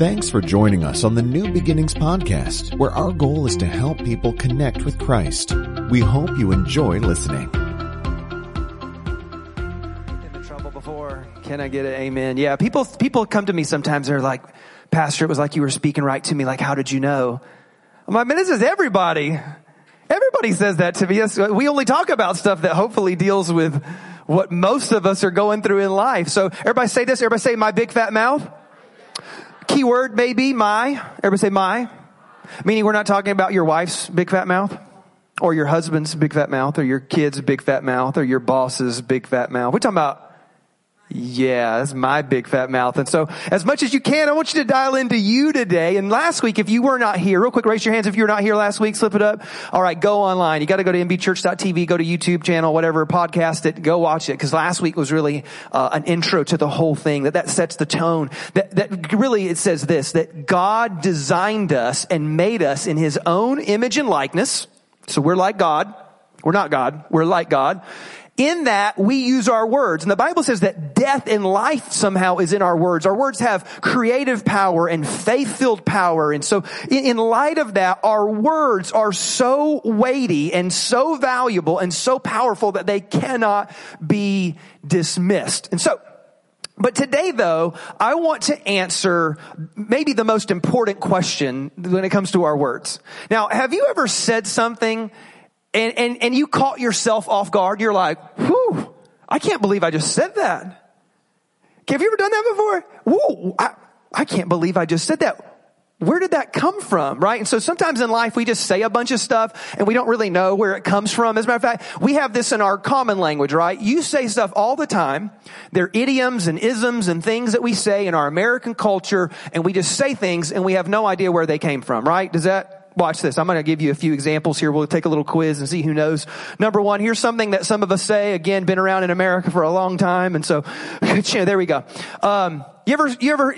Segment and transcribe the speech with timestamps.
[0.00, 3.98] Thanks for joining us on the New Beginnings podcast, where our goal is to help
[3.98, 5.52] people connect with Christ.
[5.90, 7.50] We hope you enjoy listening.
[10.24, 11.26] in trouble before.
[11.42, 12.38] Can I get an amen?
[12.38, 14.06] Yeah, people people come to me sometimes.
[14.06, 14.42] They're like,
[14.90, 16.46] Pastor, it was like you were speaking right to me.
[16.46, 17.38] Like, how did you know?
[18.08, 19.38] I'm like, man, this is everybody.
[20.08, 21.20] Everybody says that to me.
[21.52, 23.84] We only talk about stuff that hopefully deals with
[24.24, 26.28] what most of us are going through in life.
[26.28, 27.20] So everybody say this.
[27.20, 28.50] Everybody say my big fat mouth.
[29.70, 31.00] Keyword maybe my.
[31.18, 31.88] Everybody say my.
[32.64, 34.76] Meaning we're not talking about your wife's big fat mouth
[35.40, 39.00] or your husband's big fat mouth or your kid's big fat mouth or your boss's
[39.00, 39.72] big fat mouth.
[39.72, 40.29] We're talking about
[41.12, 42.96] yeah, that's my big fat mouth.
[42.96, 45.96] And so as much as you can, I want you to dial into you today.
[45.96, 48.22] And last week, if you were not here, real quick, raise your hands if you
[48.22, 49.42] were not here last week, slip it up.
[49.72, 50.60] All right, go online.
[50.60, 54.28] You got to go to nbchurch.tv, go to YouTube channel, whatever, podcast it, go watch
[54.28, 54.38] it.
[54.38, 57.74] Cause last week was really uh, an intro to the whole thing that that sets
[57.74, 58.30] the tone.
[58.54, 63.18] That, that really it says this, that God designed us and made us in his
[63.26, 64.68] own image and likeness.
[65.08, 65.92] So we're like God.
[66.42, 67.04] We're not God.
[67.10, 67.82] We're like God.
[68.36, 70.02] In that we use our words.
[70.02, 73.04] And the Bible says that death and life somehow is in our words.
[73.04, 76.32] Our words have creative power and faith-filled power.
[76.32, 81.92] And so in light of that, our words are so weighty and so valuable and
[81.92, 85.68] so powerful that they cannot be dismissed.
[85.70, 86.00] And so
[86.80, 89.36] but today though, I want to answer
[89.76, 93.00] maybe the most important question when it comes to our words.
[93.30, 95.10] Now, have you ever said something
[95.72, 97.80] and, and, and you caught yourself off guard?
[97.80, 98.94] You're like, whew,
[99.28, 100.92] I can't believe I just said that.
[101.88, 102.84] Have you ever done that before?
[103.04, 103.74] Whoa, I,
[104.12, 105.50] I can't believe I just said that
[106.00, 107.38] where did that come from, right?
[107.38, 110.08] And so sometimes in life we just say a bunch of stuff and we don't
[110.08, 111.36] really know where it comes from.
[111.36, 113.78] As a matter of fact, we have this in our common language, right?
[113.78, 115.30] You say stuff all the time.
[115.72, 119.74] They're idioms and isms and things that we say in our American culture and we
[119.74, 122.32] just say things and we have no idea where they came from, right?
[122.32, 123.38] Does that, watch this.
[123.38, 124.72] I'm going to give you a few examples here.
[124.72, 126.26] We'll take a little quiz and see who knows.
[126.58, 129.62] Number one, here's something that some of us say, again, been around in America for
[129.62, 130.34] a long time.
[130.34, 130.64] And so,
[131.00, 131.84] there we go.
[132.22, 133.54] Um, you ever, you ever,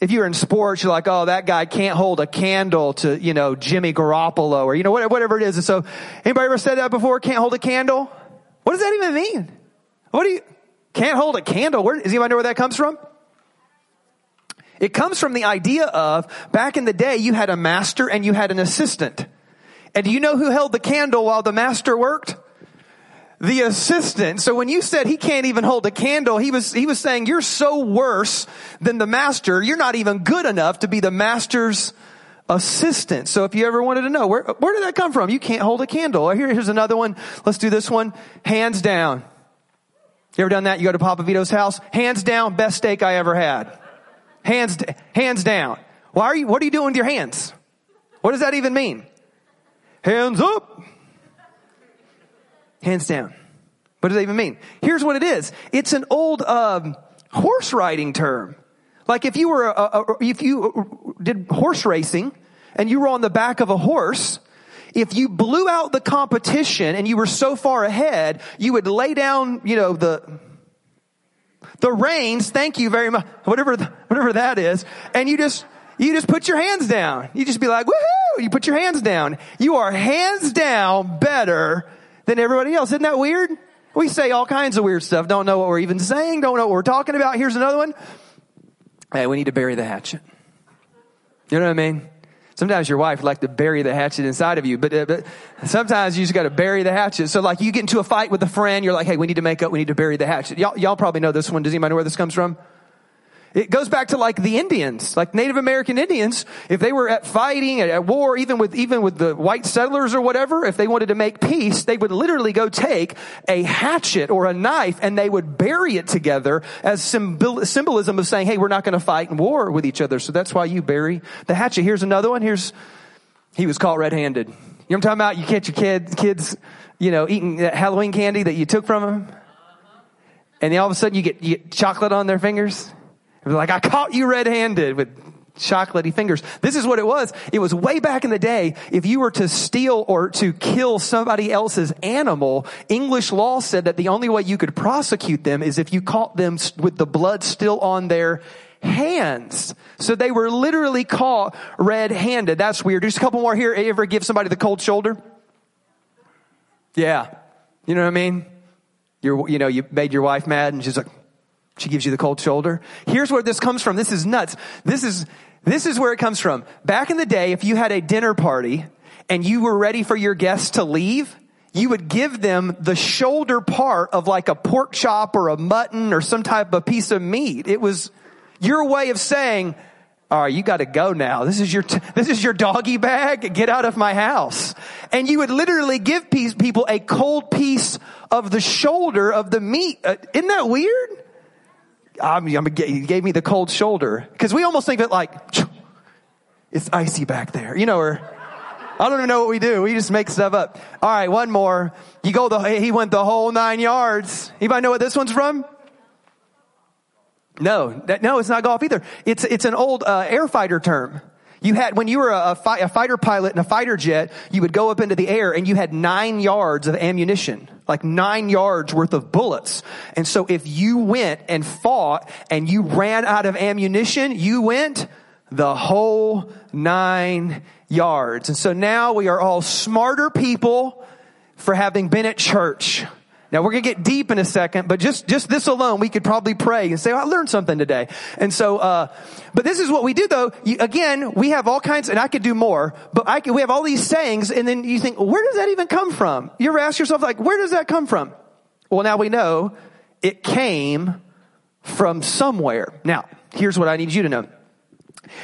[0.00, 3.34] if you're in sports, you're like, oh, that guy can't hold a candle to, you
[3.34, 5.56] know, Jimmy Garoppolo or, you know, whatever it is.
[5.56, 5.84] And so,
[6.24, 7.20] anybody ever said that before?
[7.20, 8.10] Can't hold a candle?
[8.64, 9.52] What does that even mean?
[10.10, 10.40] What do you,
[10.92, 11.82] can't hold a candle?
[11.82, 12.98] Where, does anybody know where that comes from?
[14.82, 18.24] It comes from the idea of back in the day, you had a master and
[18.24, 19.26] you had an assistant.
[19.94, 22.36] And do you know who held the candle while the master worked?
[23.38, 24.40] the assistant.
[24.40, 27.26] So when you said he can't even hold a candle, he was, he was saying
[27.26, 28.46] you're so worse
[28.80, 29.60] than the master.
[29.60, 31.92] You're not even good enough to be the master's
[32.48, 33.28] assistant.
[33.28, 35.28] So if you ever wanted to know, where, where did that come from?
[35.28, 36.30] You can't hold a candle.
[36.30, 37.16] Here, here's another one.
[37.44, 38.14] Let's do this one.
[38.44, 39.24] Hands down.
[40.36, 40.78] You ever done that?
[40.78, 41.80] You go to Papa Vito's house.
[41.92, 43.76] Hands down, best steak I ever had.
[44.44, 44.76] Hands,
[45.14, 45.78] hands down.
[46.12, 47.52] Why are you, what are you doing with your hands?
[48.20, 49.06] What does that even mean?
[50.02, 50.82] Hands up.
[52.82, 53.34] Hands down.
[54.00, 54.58] What does that even mean?
[54.80, 55.52] Here's what it is.
[55.72, 56.96] It's an old um,
[57.30, 58.56] horse riding term.
[59.06, 62.32] Like if you were a, a, if you did horse racing
[62.74, 64.40] and you were on the back of a horse,
[64.94, 69.14] if you blew out the competition and you were so far ahead, you would lay
[69.14, 70.40] down, you know, the
[71.80, 72.50] the reins.
[72.50, 73.26] Thank you very much.
[73.44, 73.76] Whatever
[74.08, 74.84] whatever that is,
[75.14, 75.64] and you just
[75.98, 77.28] you just put your hands down.
[77.34, 78.42] You just be like, woohoo!
[78.42, 79.38] You put your hands down.
[79.58, 81.88] You are hands down better
[82.26, 82.90] than everybody else.
[82.90, 83.50] Isn't that weird?
[83.94, 86.66] We say all kinds of weird stuff, don't know what we're even saying, don't know
[86.66, 87.36] what we're talking about.
[87.36, 87.94] Here's another one.
[89.12, 90.22] Hey, we need to bury the hatchet.
[91.50, 92.08] You know what I mean?
[92.54, 95.24] Sometimes your wife would like to bury the hatchet inside of you, but, uh, but
[95.64, 97.28] sometimes you just got to bury the hatchet.
[97.28, 99.36] So like you get into a fight with a friend, you're like, hey, we need
[99.36, 100.58] to make up, we need to bury the hatchet.
[100.58, 101.62] Y'all, y'all probably know this one.
[101.62, 102.56] Does anybody know where this comes from?
[103.54, 106.46] It goes back to like the Indians, like Native American Indians.
[106.68, 110.20] If they were at fighting at, war, even with even with the white settlers or
[110.20, 113.14] whatever, if they wanted to make peace, they would literally go take
[113.48, 118.26] a hatchet or a knife and they would bury it together as symbol, symbolism of
[118.26, 120.64] saying, "Hey, we're not going to fight in war with each other." So that's why
[120.64, 121.82] you bury the hatchet.
[121.82, 122.40] Here's another one.
[122.40, 122.72] Here's
[123.54, 124.48] he was caught red-handed.
[124.48, 124.56] You know
[124.88, 125.38] what I'm talking about?
[125.38, 126.56] You catch your kids, kids,
[126.98, 129.36] you know, eating that Halloween candy that you took from them,
[130.62, 132.90] and then all of a sudden you get, you get chocolate on their fingers.
[133.44, 135.08] Like, I caught you red-handed with
[135.56, 136.42] chocolatey fingers.
[136.60, 137.32] This is what it was.
[137.52, 138.74] It was way back in the day.
[138.90, 143.96] If you were to steal or to kill somebody else's animal, English law said that
[143.96, 147.42] the only way you could prosecute them is if you caught them with the blood
[147.42, 148.40] still on their
[148.82, 149.74] hands.
[149.98, 152.58] So they were literally caught red-handed.
[152.58, 153.02] That's weird.
[153.02, 153.74] Just a couple more here.
[153.74, 155.20] Ever give somebody the cold shoulder?
[156.94, 157.34] Yeah.
[157.86, 158.46] You know what I mean?
[159.20, 161.06] You're, you know, you made your wife mad and she's like,
[161.78, 162.80] she gives you the cold shoulder.
[163.06, 163.96] Here's where this comes from.
[163.96, 164.56] This is nuts.
[164.84, 165.26] This is,
[165.64, 166.64] This is where it comes from.
[166.84, 168.84] Back in the day, if you had a dinner party
[169.28, 171.34] and you were ready for your guests to leave,
[171.72, 176.12] you would give them the shoulder part of like a pork chop or a mutton
[176.12, 177.68] or some type of piece of meat.
[177.68, 178.10] It was
[178.60, 179.74] your way of saying,
[180.30, 181.44] all right, you got to go now.
[181.44, 183.54] This is your, t- this is your doggy bag.
[183.54, 184.74] Get out of my house.
[185.12, 187.98] And you would literally give people a cold piece
[188.30, 190.00] of the shoulder of the meat.
[190.02, 191.21] Uh, isn't that weird?
[192.20, 195.32] I'm, I'm, he gave me the cold shoulder because we almost think it like
[196.70, 198.20] it's icy back there, you know, or
[198.98, 199.82] I don't even know what we do.
[199.82, 200.78] We just make stuff up.
[201.02, 201.92] All right, one more.
[202.22, 204.52] You go the he went the whole nine yards.
[204.60, 205.64] Anybody know what this one's from?
[207.60, 209.02] No, that, no, it's not golf either.
[209.26, 211.20] It's it's an old uh, air fighter term.
[211.62, 214.32] You had, when you were a, a, fi- a, fighter pilot in a fighter jet,
[214.50, 218.02] you would go up into the air and you had nine yards of ammunition, like
[218.02, 219.82] nine yards worth of bullets.
[220.14, 225.06] And so if you went and fought and you ran out of ammunition, you went
[225.52, 228.48] the whole nine yards.
[228.48, 231.06] And so now we are all smarter people
[231.56, 233.04] for having been at church.
[233.52, 236.08] Now we're going to get deep in a second, but just, just this alone, we
[236.08, 238.08] could probably pray and say, oh, I learned something today.
[238.38, 239.14] And so, uh,
[239.52, 240.52] but this is what we do though.
[240.64, 243.60] You, again, we have all kinds, and I could do more, but I could, we
[243.60, 246.50] have all these sayings and then you think, where does that even come from?
[246.58, 248.32] You ever ask yourself like, where does that come from?
[248.88, 249.76] Well, now we know
[250.22, 251.20] it came
[251.82, 253.00] from somewhere.
[253.04, 254.48] Now, here's what I need you to know.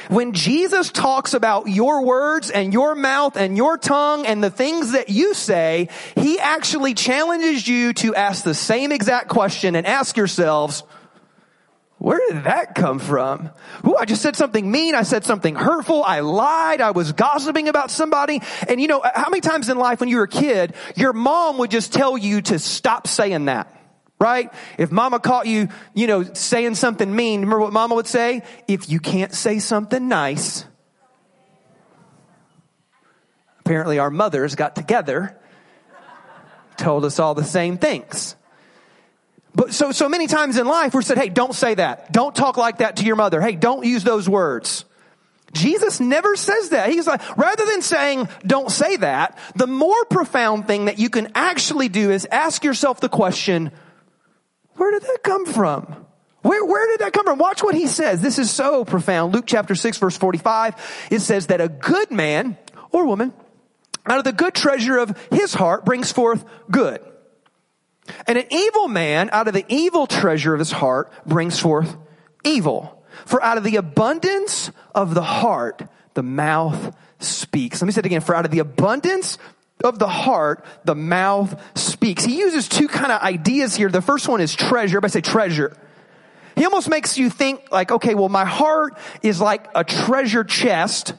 [0.09, 4.91] When Jesus talks about your words and your mouth and your tongue and the things
[4.91, 10.17] that you say, he actually challenges you to ask the same exact question and ask
[10.17, 10.83] yourselves,
[11.97, 13.49] where did that come from?
[13.85, 14.95] Ooh, I just said something mean.
[14.95, 16.03] I said something hurtful.
[16.03, 16.79] I lied.
[16.79, 18.41] I was gossiping about somebody.
[18.67, 21.57] And you know, how many times in life when you were a kid, your mom
[21.57, 23.78] would just tell you to stop saying that?
[24.19, 24.51] Right?
[24.77, 28.43] If mama caught you, you know, saying something mean, remember what mama would say?
[28.67, 30.65] If you can't say something nice,
[33.61, 35.39] apparently our mothers got together,
[36.75, 38.35] told us all the same things.
[39.55, 42.11] But so, so many times in life we're said, hey, don't say that.
[42.11, 43.39] Don't talk like that to your mother.
[43.41, 44.85] Hey, don't use those words.
[45.53, 46.89] Jesus never says that.
[46.89, 51.31] He's like, rather than saying, don't say that, the more profound thing that you can
[51.35, 53.71] actually do is ask yourself the question,
[54.79, 56.05] where did that come from?
[56.41, 57.37] Where, where did that come from?
[57.37, 58.21] Watch what he says.
[58.21, 59.33] This is so profound.
[59.33, 62.57] Luke chapter 6 verse 45, it says that a good man
[62.91, 63.33] or woman
[64.05, 67.01] out of the good treasure of his heart brings forth good.
[68.25, 71.95] And an evil man out of the evil treasure of his heart brings forth
[72.43, 73.03] evil.
[73.25, 75.83] For out of the abundance of the heart,
[76.13, 77.81] the mouth speaks.
[77.81, 78.21] Let me say it again.
[78.21, 79.37] For out of the abundance
[79.83, 82.23] of the heart, the mouth speaks.
[82.23, 83.89] He uses two kind of ideas here.
[83.89, 84.97] The first one is treasure.
[84.97, 85.77] Everybody say treasure.
[86.55, 91.13] He almost makes you think like, okay, well, my heart is like a treasure chest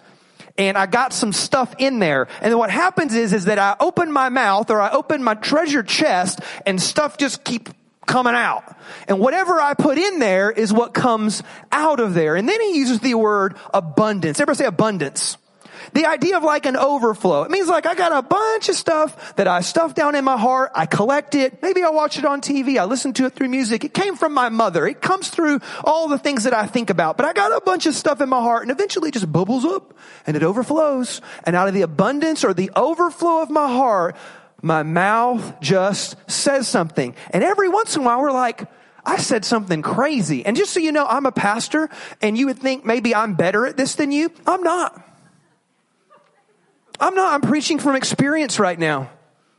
[0.58, 2.28] and I got some stuff in there.
[2.42, 5.34] And then what happens is, is that I open my mouth or I open my
[5.34, 7.70] treasure chest and stuff just keep
[8.06, 8.76] coming out.
[9.08, 11.42] And whatever I put in there is what comes
[11.72, 12.36] out of there.
[12.36, 14.38] And then he uses the word abundance.
[14.38, 15.38] Everybody say abundance.
[15.92, 17.42] The idea of like an overflow.
[17.42, 20.36] It means like I got a bunch of stuff that I stuff down in my
[20.36, 20.72] heart.
[20.74, 21.62] I collect it.
[21.62, 22.78] Maybe I watch it on TV.
[22.78, 23.84] I listen to it through music.
[23.84, 24.86] It came from my mother.
[24.86, 27.16] It comes through all the things that I think about.
[27.16, 29.64] But I got a bunch of stuff in my heart and eventually it just bubbles
[29.64, 29.94] up
[30.26, 31.20] and it overflows.
[31.44, 34.16] And out of the abundance or the overflow of my heart,
[34.62, 37.14] my mouth just says something.
[37.30, 38.68] And every once in a while we're like,
[39.04, 40.44] I said something crazy.
[40.44, 41.88] And just so you know, I'm a pastor
[42.20, 44.30] and you would think maybe I'm better at this than you.
[44.46, 45.09] I'm not.
[47.00, 49.10] I'm not, I'm preaching from experience right now.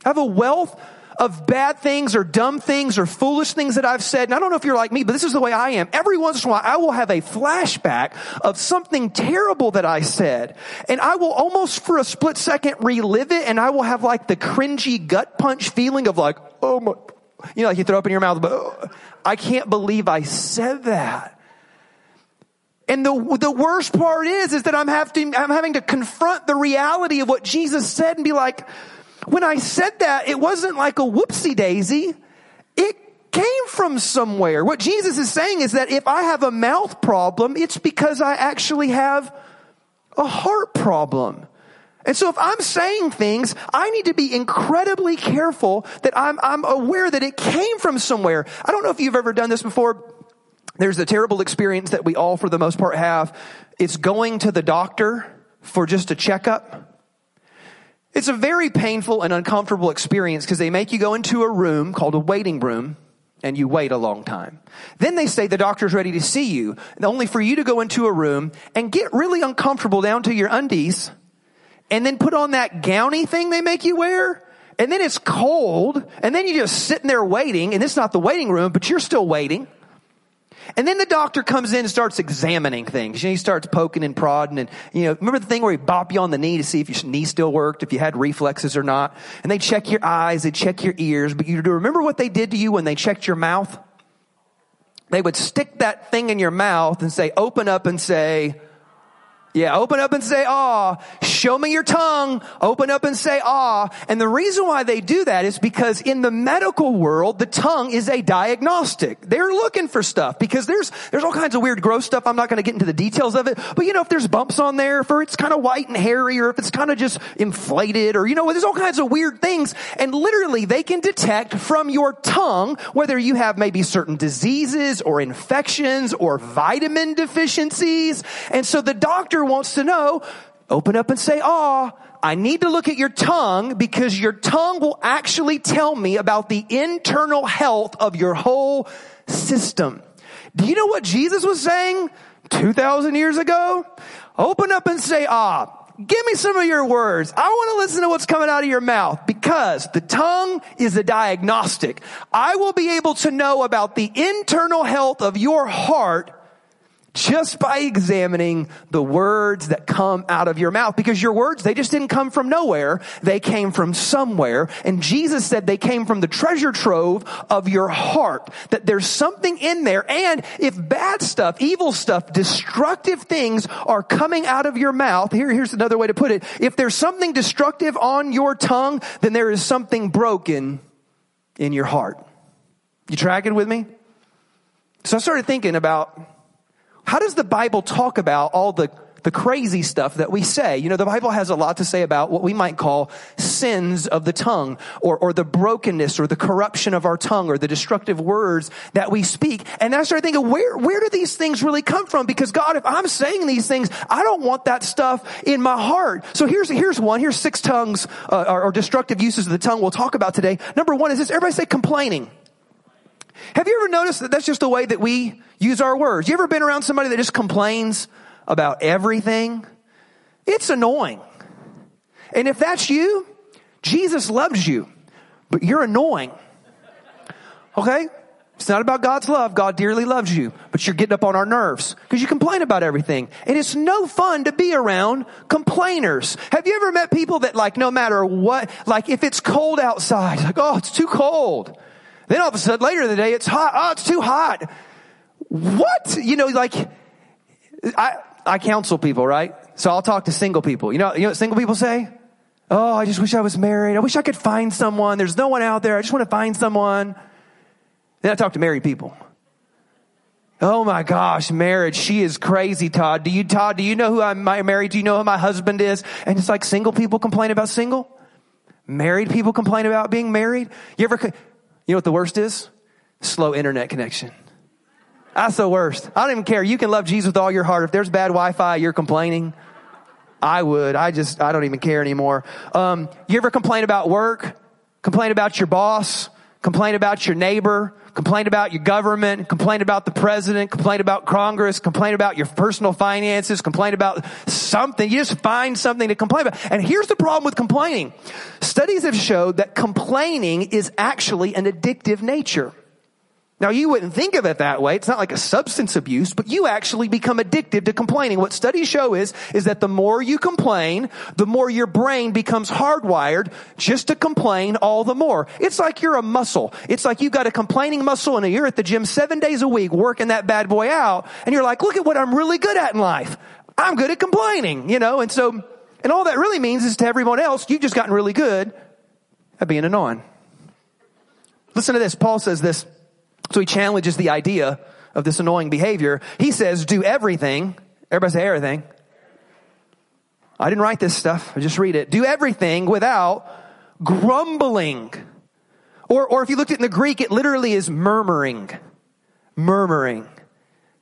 [0.04, 0.80] I have a wealth
[1.18, 4.24] of bad things or dumb things or foolish things that I've said.
[4.24, 5.88] And I don't know if you're like me, but this is the way I am.
[5.92, 10.00] Every once in a while, I will have a flashback of something terrible that I
[10.00, 10.56] said.
[10.88, 14.26] And I will almost for a split second relive it and I will have like
[14.26, 16.92] the cringy gut punch feeling of like, oh my,
[17.54, 18.88] you know, like you throw up in your mouth, but oh,
[19.24, 21.38] I can't believe I said that.
[22.88, 26.56] And the, the worst part is, is that I'm having, I'm having to confront the
[26.56, 28.68] reality of what Jesus said and be like,
[29.26, 32.14] when I said that, it wasn't like a whoopsie daisy.
[32.76, 34.64] It came from somewhere.
[34.64, 38.34] What Jesus is saying is that if I have a mouth problem, it's because I
[38.34, 39.34] actually have
[40.16, 41.46] a heart problem.
[42.04, 46.64] And so if I'm saying things, I need to be incredibly careful that I'm, I'm
[46.64, 48.44] aware that it came from somewhere.
[48.64, 50.12] I don't know if you've ever done this before.
[50.78, 53.36] There's a terrible experience that we all, for the most part, have.
[53.78, 55.26] It's going to the doctor
[55.60, 56.88] for just a checkup.
[58.14, 61.92] It's a very painful and uncomfortable experience because they make you go into a room
[61.92, 62.96] called a waiting room
[63.42, 64.60] and you wait a long time.
[64.98, 68.06] Then they say the doctor's ready to see you, only for you to go into
[68.06, 71.10] a room and get really uncomfortable down to your undies
[71.90, 74.42] and then put on that gowny thing they make you wear.
[74.78, 78.20] And then it's cold and then you're just sitting there waiting and it's not the
[78.20, 79.66] waiting room, but you're still waiting.
[80.76, 83.22] And then the doctor comes in and starts examining things.
[83.22, 85.76] You know, he starts poking and prodding and, you know, remember the thing where he
[85.76, 88.16] bop you on the knee to see if your knee still worked, if you had
[88.16, 89.16] reflexes or not?
[89.42, 92.28] And they check your eyes, they check your ears, but you do remember what they
[92.28, 93.78] did to you when they checked your mouth?
[95.10, 98.60] They would stick that thing in your mouth and say, open up and say,
[99.54, 101.02] yeah, open up and say ah.
[101.22, 102.42] Show me your tongue.
[102.60, 103.88] Open up and say ah.
[104.08, 107.90] And the reason why they do that is because in the medical world, the tongue
[107.92, 109.20] is a diagnostic.
[109.20, 112.26] They're looking for stuff because there's, there's all kinds of weird gross stuff.
[112.26, 113.58] I'm not going to get into the details of it.
[113.76, 116.40] But you know, if there's bumps on there, if it's kind of white and hairy
[116.40, 119.42] or if it's kind of just inflated or you know, there's all kinds of weird
[119.42, 119.74] things.
[119.98, 125.20] And literally they can detect from your tongue whether you have maybe certain diseases or
[125.20, 128.22] infections or vitamin deficiencies.
[128.50, 130.22] And so the doctor wants to know,
[130.68, 134.78] open up and say, ah, I need to look at your tongue because your tongue
[134.80, 138.88] will actually tell me about the internal health of your whole
[139.26, 140.02] system.
[140.54, 142.10] Do you know what Jesus was saying
[142.50, 143.84] 2,000 years ago?
[144.38, 147.32] Open up and say, ah, give me some of your words.
[147.36, 150.96] I want to listen to what's coming out of your mouth because the tongue is
[150.96, 152.02] a diagnostic.
[152.32, 156.30] I will be able to know about the internal health of your heart
[157.14, 160.96] just by examining the words that come out of your mouth.
[160.96, 163.00] Because your words they just didn't come from nowhere.
[163.22, 164.68] They came from somewhere.
[164.84, 168.50] And jesus said they came from the treasure trove of your heart.
[168.70, 170.10] That there's something in there.
[170.10, 175.50] And if bad stuff evil stuff destructive things are coming out of your mouth here
[175.50, 176.44] here's another way to put it.
[176.60, 180.80] If there's something destructive on your tongue then there is something broken
[181.58, 182.24] in your heart.
[183.10, 183.84] You tracking with me?
[185.04, 186.18] So i started thinking about
[187.04, 188.90] how does the Bible talk about all the,
[189.22, 190.78] the crazy stuff that we say?
[190.78, 194.06] You know, the Bible has a lot to say about what we might call sins
[194.06, 197.68] of the tongue or, or the brokenness or the corruption of our tongue or the
[197.68, 199.62] destructive words that we speak.
[199.80, 202.26] And I started thinking, where, where do these things really come from?
[202.26, 206.24] Because God, if I'm saying these things, I don't want that stuff in my heart.
[206.34, 207.20] So here's, here's one.
[207.20, 210.58] Here's six tongues uh, or, or destructive uses of the tongue we'll talk about today.
[210.76, 211.30] Number one is this.
[211.30, 212.30] Everybody say complaining.
[213.54, 216.28] Have you ever noticed that that's just the way that we use our words?
[216.28, 218.08] You ever been around somebody that just complains
[218.46, 219.66] about everything?
[220.46, 221.20] It's annoying.
[222.34, 223.26] And if that's you,
[223.82, 224.88] Jesus loves you,
[225.50, 226.32] but you're annoying.
[227.76, 228.08] Okay?
[228.56, 229.54] It's not about God's love.
[229.54, 232.84] God dearly loves you, but you're getting up on our nerves because you complain about
[232.84, 233.28] everything.
[233.44, 236.36] And it's no fun to be around complainers.
[236.52, 240.38] Have you ever met people that like, no matter what, like if it's cold outside,
[240.40, 241.76] like, oh, it's too cold.
[242.32, 243.72] Then all of a sudden later in the day, it's hot.
[243.74, 244.62] Oh, it's too hot.
[245.48, 246.16] What?
[246.18, 246.72] You know, like,
[247.84, 249.54] I, I counsel people, right?
[249.78, 250.94] So I'll talk to single people.
[250.94, 252.08] You know, you know what single people say?
[252.70, 253.96] Oh, I just wish I was married.
[253.96, 255.18] I wish I could find someone.
[255.18, 255.98] There's no one out there.
[255.98, 257.16] I just want to find someone.
[258.22, 259.14] Then I talk to married people.
[260.62, 261.96] Oh my gosh, marriage.
[261.96, 263.24] She is crazy, Todd.
[263.24, 264.92] Do you, Todd, do you know who I'm married?
[264.92, 266.02] Do you know who my husband is?
[266.24, 268.08] And it's like single people complain about single.
[268.86, 270.70] Married people complain about being married.
[270.96, 271.30] You ever,
[271.86, 272.68] you know what the worst is?
[273.20, 274.30] Slow internet connection.
[275.34, 276.10] That's the worst.
[276.14, 276.62] I don't even care.
[276.62, 277.84] You can love Jesus with all your heart.
[277.84, 279.54] If there's bad Wi-Fi, you're complaining.
[280.42, 280.96] I would.
[280.96, 282.44] I just, I don't even care anymore.
[282.74, 284.58] Um, you ever complain about work?
[285.00, 286.28] Complain about your boss?
[286.60, 287.94] Complain about your neighbor?
[288.14, 289.48] Complain about your government?
[289.48, 290.70] Complain about the president?
[290.70, 291.80] Complain about Congress?
[291.80, 293.62] Complain about your personal finances?
[293.62, 295.10] Complain about something?
[295.10, 296.60] You just find something to complain about.
[296.70, 298.12] And here's the problem with complaining.
[298.60, 302.72] Studies have showed that complaining is actually an addictive nature.
[303.62, 304.96] Now you wouldn't think of it that way.
[304.96, 308.40] It's not like a substance abuse, but you actually become addicted to complaining.
[308.40, 312.68] What studies show is, is that the more you complain, the more your brain becomes
[312.68, 315.46] hardwired just to complain all the more.
[315.60, 316.74] It's like you're a muscle.
[316.88, 319.68] It's like you've got a complaining muscle and you're at the gym seven days a
[319.68, 322.76] week working that bad boy out and you're like, look at what I'm really good
[322.76, 323.36] at in life.
[323.78, 325.62] I'm good at complaining, you know, and so,
[326.02, 328.72] and all that really means is to everyone else, you've just gotten really good
[329.60, 330.20] at being annoying.
[331.76, 332.16] Listen to this.
[332.16, 332.86] Paul says this
[333.52, 334.80] so he challenges the idea
[335.14, 336.20] of this annoying behavior.
[336.38, 337.76] He says, do everything.
[338.10, 338.82] Everybody say everything.
[340.58, 341.56] I didn't write this stuff.
[341.56, 342.10] I just read it.
[342.10, 343.46] Do everything without
[344.02, 345.12] grumbling.
[346.08, 348.70] Or, or if you looked at it in the Greek, it literally is murmuring.
[349.56, 350.28] Murmuring.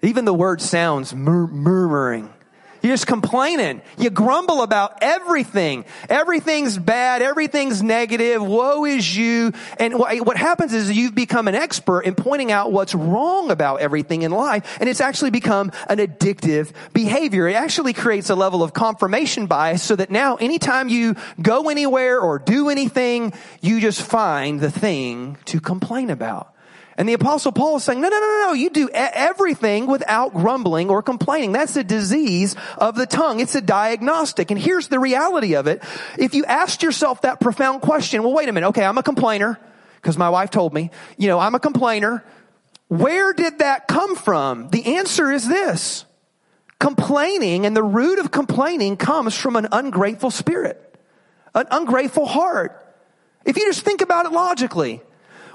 [0.03, 2.33] Even the word sounds mur- murmuring.
[2.83, 3.83] You're just complaining.
[3.99, 5.85] You grumble about everything.
[6.09, 7.23] Everything's bad.
[7.23, 8.43] Everything's negative.
[8.43, 9.53] Woe is you.
[9.79, 14.23] And what happens is you've become an expert in pointing out what's wrong about everything
[14.23, 14.79] in life.
[14.81, 17.49] And it's actually become an addictive behavior.
[17.49, 22.21] It actually creates a level of confirmation bias so that now anytime you go anywhere
[22.21, 26.55] or do anything, you just find the thing to complain about.
[26.97, 30.35] And the apostle Paul is saying, no, no, no, no, no, you do everything without
[30.35, 31.53] grumbling or complaining.
[31.53, 33.41] That's a disease of the tongue.
[33.41, 34.51] It's a diagnostic.
[34.51, 35.83] And here's the reality of it.
[36.19, 38.69] If you asked yourself that profound question, well, wait a minute.
[38.69, 39.59] Okay, I'm a complainer
[39.97, 42.25] because my wife told me, you know, I'm a complainer.
[42.89, 44.69] Where did that come from?
[44.69, 46.05] The answer is this.
[46.81, 50.99] Complaining and the root of complaining comes from an ungrateful spirit,
[51.55, 52.77] an ungrateful heart.
[53.45, 55.03] If you just think about it logically,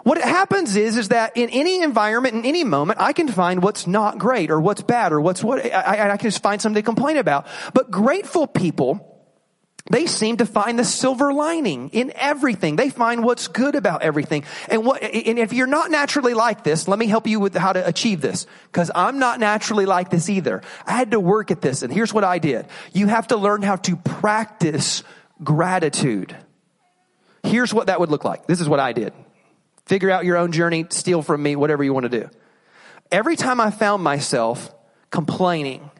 [0.05, 3.87] what happens is, is that in any environment, in any moment, I can find what's
[3.87, 6.85] not great or what's bad or what's what, I, I can just find something to
[6.85, 7.47] complain about.
[7.73, 9.25] But grateful people,
[9.89, 12.75] they seem to find the silver lining in everything.
[12.75, 14.43] They find what's good about everything.
[14.69, 17.73] And what, and if you're not naturally like this, let me help you with how
[17.73, 18.45] to achieve this.
[18.73, 20.61] Cause I'm not naturally like this either.
[20.85, 22.67] I had to work at this and here's what I did.
[22.93, 25.01] You have to learn how to practice
[25.43, 26.37] gratitude.
[27.41, 28.45] Here's what that would look like.
[28.45, 29.11] This is what I did.
[29.85, 32.29] Figure out your own journey, steal from me, whatever you want to do.
[33.11, 34.73] Every time I found myself
[35.11, 35.91] complaining,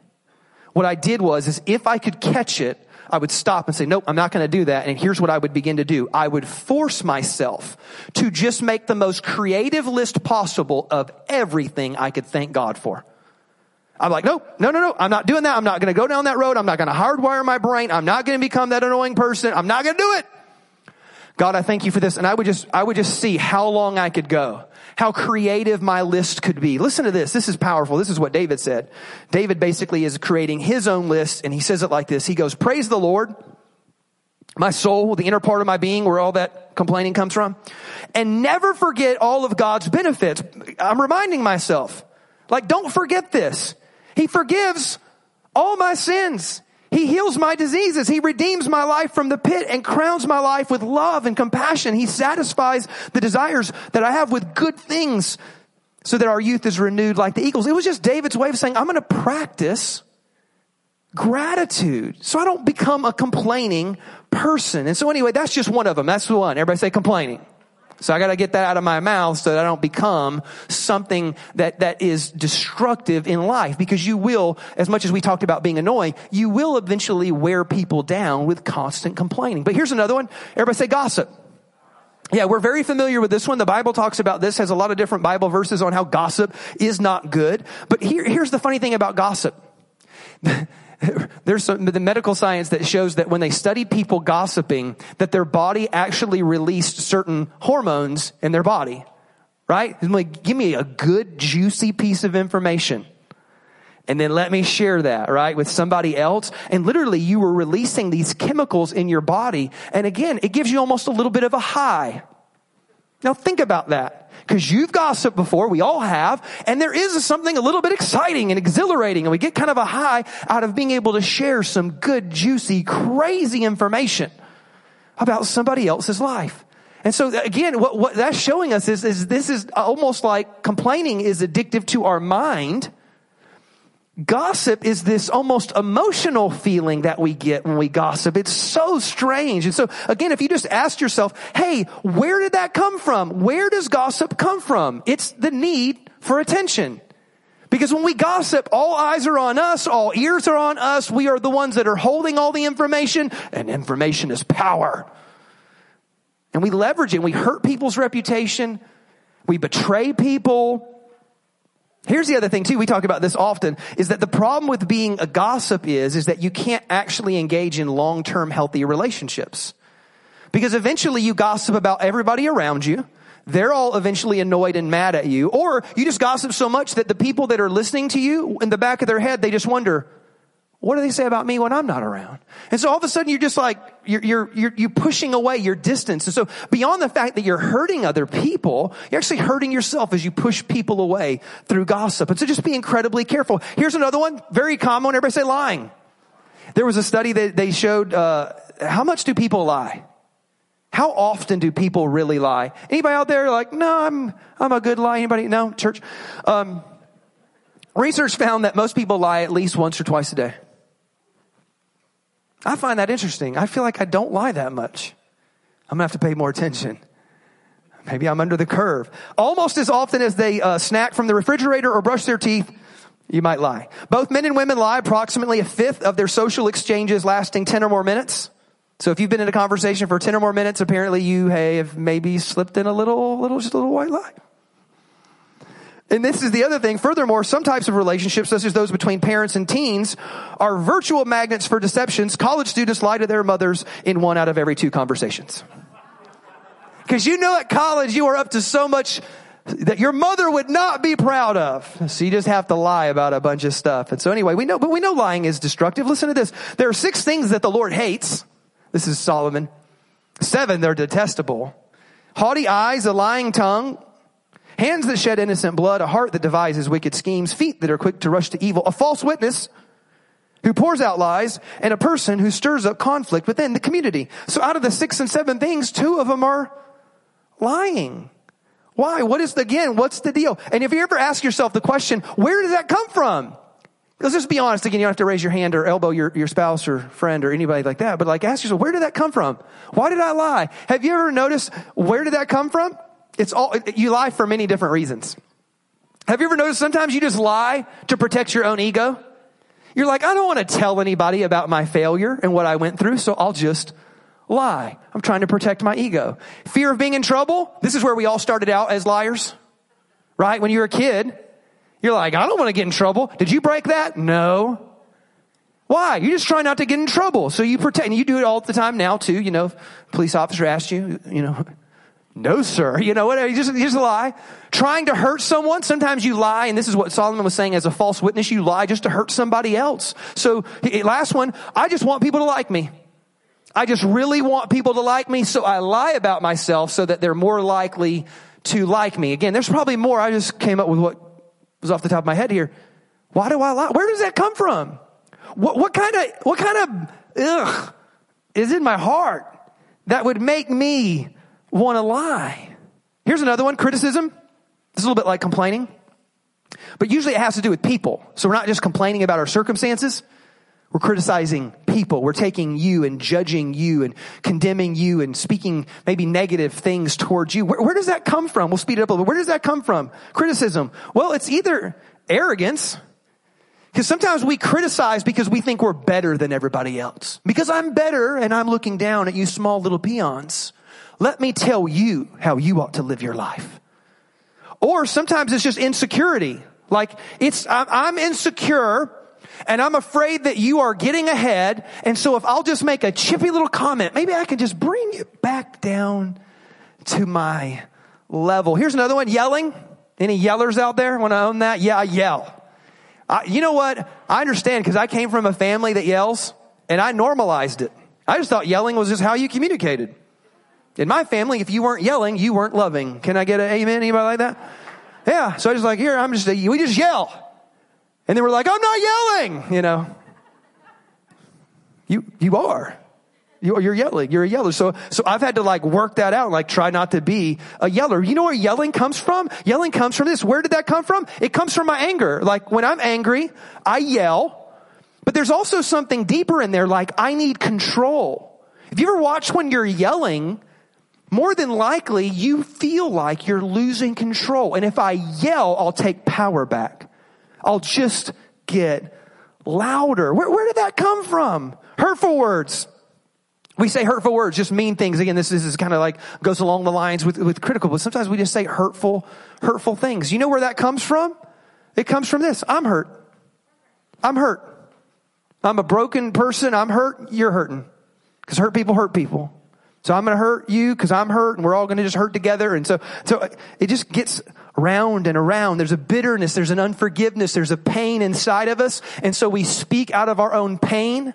[0.74, 3.86] what I did was, is if I could catch it, I would stop and say,
[3.86, 4.88] nope, I'm not going to do that.
[4.88, 6.10] And here's what I would begin to do.
[6.14, 7.78] I would force myself
[8.16, 13.06] to just make the most creative list possible of everything I could thank God for.
[14.00, 15.56] I'm like, nope, no, no, no, I'm not doing that.
[15.56, 16.58] I'm not going to go down that road.
[16.58, 17.92] I'm not going to hardwire my brain.
[17.92, 19.54] I'm not going to become that annoying person.
[19.54, 20.26] I'm not going to do it.
[21.38, 22.18] God, I thank you for this.
[22.18, 24.66] And I would just, I would just see how long I could go,
[24.96, 26.78] how creative my list could be.
[26.78, 27.34] Listen to this.
[27.34, 27.98] This is powerful.
[27.98, 28.90] This is what David said.
[29.32, 32.26] David basically is creating his own list and he says it like this.
[32.26, 33.36] He goes, praise the Lord,
[34.58, 37.58] my soul, the inner part of my being where all that complaining comes from
[38.14, 40.42] and never forget all of God's benefits.
[40.80, 42.06] I'm reminding myself,
[42.50, 43.76] like, don't forget this.
[44.16, 45.00] He forgives
[45.54, 46.62] all my sins.
[46.96, 48.08] He heals my diseases.
[48.08, 51.94] He redeems my life from the pit and crowns my life with love and compassion.
[51.94, 55.38] He satisfies the desires that I have with good things
[56.06, 57.68] so that our youth is renewed like the eagles.
[57.68, 60.04] It was just David's way of saying, I'm going to practice
[61.14, 63.98] gratitude so I don't become a complaining
[64.32, 64.88] person.
[64.88, 66.06] And so anyway, that's just one of them.
[66.06, 66.58] That's the one.
[66.58, 67.46] Everybody say complaining.
[68.06, 70.44] So I got to get that out of my mouth so that I don't become
[70.68, 75.42] something that, that is destructive in life because you will, as much as we talked
[75.42, 79.64] about being annoying, you will eventually wear people down with constant complaining.
[79.64, 80.30] But here's another one.
[80.52, 81.32] Everybody say gossip.
[82.32, 83.58] Yeah, we're very familiar with this one.
[83.58, 86.56] The Bible talks about this, has a lot of different Bible verses on how gossip
[86.80, 87.64] is not good.
[87.90, 89.56] But here, here's the funny thing about gossip.
[91.46, 95.46] there's some, the medical science that shows that when they study people gossiping, that their
[95.46, 99.04] body actually released certain hormones in their body.
[99.68, 100.02] Right?
[100.04, 103.06] Like, give me a good, juicy piece of information.
[104.08, 106.52] And then let me share that, right, with somebody else.
[106.70, 109.72] And literally you were releasing these chemicals in your body.
[109.92, 112.24] And again, it gives you almost a little bit of a high.
[113.24, 114.32] Now think about that.
[114.42, 118.52] Because you've gossiped before, we all have, and there is something a little bit exciting
[118.52, 121.64] and exhilarating, and we get kind of a high out of being able to share
[121.64, 124.30] some good, juicy, crazy information
[125.18, 126.64] about somebody else's life.
[127.04, 131.22] And so again, what, what that's showing us is, is this is almost like complaining
[131.22, 132.92] is addictive to our mind
[134.24, 138.38] Gossip is this almost emotional feeling that we get when we gossip.
[138.38, 139.66] It's so strange.
[139.66, 143.42] And so again, if you just ask yourself, hey, where did that come from?
[143.42, 145.04] Where does gossip come from?
[145.06, 147.02] It's the need for attention.
[147.70, 151.12] Because when we gossip, all eyes are on us, all ears are on us.
[151.12, 155.12] We are the ones that are holding all the information, and information is power.
[156.54, 158.80] And we leverage it, we hurt people's reputation,
[159.46, 160.95] we betray people,
[162.08, 164.88] Here's the other thing too, we talk about this often, is that the problem with
[164.88, 169.74] being a gossip is, is that you can't actually engage in long-term healthy relationships.
[170.52, 173.06] Because eventually you gossip about everybody around you.
[173.48, 175.50] They're all eventually annoyed and mad at you.
[175.50, 178.70] Or you just gossip so much that the people that are listening to you, in
[178.70, 180.08] the back of their head, they just wonder,
[180.86, 182.38] what do they say about me when I'm not around?
[182.70, 185.58] And so all of a sudden you're just like, you're, you're, you're, you're pushing away
[185.58, 186.28] your distance.
[186.28, 190.24] And so beyond the fact that you're hurting other people, you're actually hurting yourself as
[190.24, 192.30] you push people away through gossip.
[192.30, 193.62] And so just be incredibly careful.
[193.76, 195.16] Here's another one, very common.
[195.16, 195.90] Everybody say lying.
[196.76, 200.04] There was a study that they showed, uh, how much do people lie?
[200.94, 202.74] How often do people really lie?
[202.92, 205.18] Anybody out there like, no, I'm, I'm a good lie.
[205.18, 205.48] Anybody?
[205.48, 206.00] No, church?
[206.46, 206.84] Um,
[207.96, 210.54] research found that most people lie at least once or twice a day.
[212.66, 213.58] I find that interesting.
[213.58, 215.14] I feel like I don't lie that much.
[215.90, 216.98] I'm to have to pay more attention.
[218.06, 219.10] Maybe I'm under the curve.
[219.38, 222.72] Almost as often as they uh, snack from the refrigerator or brush their teeth,
[223.30, 223.90] you might lie.
[224.10, 227.90] Both men and women lie approximately a fifth of their social exchanges lasting 10 or
[227.90, 228.50] more minutes.
[229.00, 231.98] So if you've been in a conversation for 10 or more minutes, apparently you have
[231.98, 234.32] maybe slipped in a little, little, just a little white lie.
[236.16, 236.98] And this is the other thing.
[236.98, 240.16] Furthermore, some types of relationships, such as those between parents and teens,
[240.62, 242.38] are virtual magnets for deceptions.
[242.38, 245.66] College students lie to their mothers in one out of every two conversations.
[247.04, 249.20] Because you know at college you are up to so much
[249.66, 252.10] that your mother would not be proud of.
[252.10, 254.14] So you just have to lie about a bunch of stuff.
[254.14, 256.08] And so anyway, we know, but we know lying is destructive.
[256.08, 256.54] Listen to this.
[256.78, 258.46] There are six things that the Lord hates.
[258.94, 259.68] This is Solomon.
[260.40, 261.76] Seven, they're detestable.
[262.38, 263.98] Haughty eyes, a lying tongue,
[264.78, 268.20] hands that shed innocent blood, a heart that devises wicked schemes, feet that are quick
[268.22, 269.70] to rush to evil, a false witness
[270.64, 274.30] who pours out lies, and a person who stirs up conflict within the community.
[274.48, 276.72] So out of the six and seven things, two of them are
[277.60, 278.32] lying.
[278.96, 279.24] Why?
[279.24, 280.58] What is the, again, what's the deal?
[280.72, 283.56] And if you ever ask yourself the question, where does that come from?
[284.20, 285.02] Let's just be honest again.
[285.02, 287.52] You don't have to raise your hand or elbow your, your spouse or friend or
[287.52, 288.18] anybody like that.
[288.18, 289.60] But like ask yourself, where did that come from?
[289.92, 290.70] Why did I lie?
[290.88, 292.98] Have you ever noticed where did that come from?
[293.38, 295.36] It's all, you lie for many different reasons.
[296.28, 299.20] Have you ever noticed sometimes you just lie to protect your own ego?
[299.94, 303.00] You're like, I don't want to tell anybody about my failure and what I went
[303.00, 303.94] through, so I'll just
[304.50, 304.98] lie.
[305.14, 306.38] I'm trying to protect my ego.
[306.68, 307.72] Fear of being in trouble.
[307.82, 309.54] This is where we all started out as liars,
[310.38, 310.60] right?
[310.62, 311.38] When you were a kid,
[312.02, 313.32] you're like, I don't want to get in trouble.
[313.38, 314.18] Did you break that?
[314.18, 314.92] No.
[315.88, 316.18] Why?
[316.18, 317.50] You just try not to get in trouble.
[317.50, 319.40] So you pretend, you do it all the time now too.
[319.40, 319.72] You know,
[320.12, 321.66] police officer asked you, you know,
[322.36, 323.00] no, sir.
[323.00, 323.50] You know what?
[323.50, 324.34] You just, just lie.
[324.70, 325.84] Trying to hurt someone.
[325.84, 328.52] Sometimes you lie, and this is what Solomon was saying as a false witness.
[328.52, 330.14] You lie just to hurt somebody else.
[330.36, 330.66] So,
[331.04, 332.90] last one, I just want people to like me.
[333.74, 337.22] I just really want people to like me, so I lie about myself so that
[337.22, 338.26] they're more likely
[338.66, 339.32] to like me.
[339.32, 340.20] Again, there's probably more.
[340.20, 341.22] I just came up with what
[341.82, 342.72] was off the top of my head here.
[343.30, 343.90] Why do I lie?
[343.92, 345.00] Where does that come from?
[345.56, 347.94] What, what kind of, what kind of, ugh,
[348.56, 349.46] is in my heart
[350.08, 351.35] that would make me
[351.82, 352.76] want to lie?
[353.26, 354.30] Here's another one, criticism.
[354.30, 355.88] This is a little bit like complaining.
[357.00, 358.24] But usually it has to do with people.
[358.36, 360.24] So we're not just complaining about our circumstances.
[360.92, 362.22] We're criticizing people.
[362.22, 367.54] We're taking you and judging you and condemning you and speaking maybe negative things towards
[367.54, 367.66] you.
[367.66, 368.70] Where, where, does that come from?
[368.70, 369.30] We'll speed it up a little bit.
[369.30, 370.12] Where does that come from?
[370.34, 370.92] Criticism.
[371.14, 371.98] Well, it's either
[372.30, 372.98] arrogance,
[373.96, 377.40] because sometimes we criticize because we think we're better than everybody else.
[377.46, 380.74] Because I'm better and I'm looking down at you small little peons.
[381.20, 383.80] Let me tell you how you ought to live your life.
[384.82, 386.62] Or sometimes it's just insecurity.
[386.90, 389.12] Like it's, I'm insecure
[389.68, 391.86] and I'm afraid that you are getting ahead.
[392.04, 395.12] And so if I'll just make a chippy little comment, maybe I can just bring
[395.14, 396.40] it back down
[397.06, 397.84] to my
[398.30, 398.76] level.
[398.76, 399.74] Here's another one, yelling.
[400.18, 401.82] Any yellers out there want to own that?
[401.82, 402.64] Yeah, I yell.
[403.28, 404.08] I, you know what?
[404.30, 406.54] I understand because I came from a family that yells
[406.88, 407.92] and I normalized it.
[408.28, 410.16] I just thought yelling was just how you communicated.
[410.98, 413.20] In my family, if you weren't yelling, you weren't loving.
[413.20, 413.98] Can I get an amen?
[413.98, 414.58] Anybody like that?
[415.28, 415.58] Yeah.
[415.58, 417.42] So I was like, here, I'm just, we just yell.
[418.28, 420.16] And they were like, I'm not yelling, you know.
[422.08, 422.98] You, you are.
[423.62, 424.32] You, you're yelling.
[424.32, 424.72] You're a yeller.
[424.72, 427.90] So, so I've had to like work that out, like try not to be a
[427.90, 428.24] yeller.
[428.24, 429.50] You know where yelling comes from?
[429.66, 430.44] Yelling comes from this.
[430.44, 431.28] Where did that come from?
[431.42, 432.42] It comes from my anger.
[432.42, 433.50] Like when I'm angry,
[433.86, 434.72] I yell.
[435.24, 438.64] But there's also something deeper in there, like I need control.
[438.92, 440.62] If you ever watch when you're yelling,
[441.36, 444.74] more than likely you feel like you're losing control.
[444.74, 447.12] And if I yell, I'll take power back.
[447.62, 448.32] I'll just
[448.66, 449.14] get
[449.66, 450.34] louder.
[450.34, 451.78] Where, where did that come from?
[451.98, 452.88] Hurtful words.
[453.78, 455.20] We say hurtful words, just mean things.
[455.20, 458.00] Again, this, this is kind of like goes along the lines with, with critical, but
[458.00, 459.28] sometimes we just say hurtful,
[459.62, 460.32] hurtful things.
[460.32, 461.36] You know where that comes from?
[461.98, 462.64] It comes from this.
[462.70, 463.10] I'm hurt.
[464.24, 464.62] I'm hurt.
[465.62, 466.74] I'm a broken person.
[466.74, 467.34] I'm hurt.
[467.34, 467.84] You're hurting.
[468.42, 469.52] Because hurt people hurt people.
[470.06, 472.16] So I'm going to hurt you because I'm hurt and we're all going to just
[472.16, 472.76] hurt together.
[472.76, 474.40] And so, so it just gets
[474.78, 475.80] around and around.
[475.80, 479.02] There's a bitterness, there's an unforgiveness, there's a pain inside of us.
[479.24, 481.34] And so we speak out of our own pain.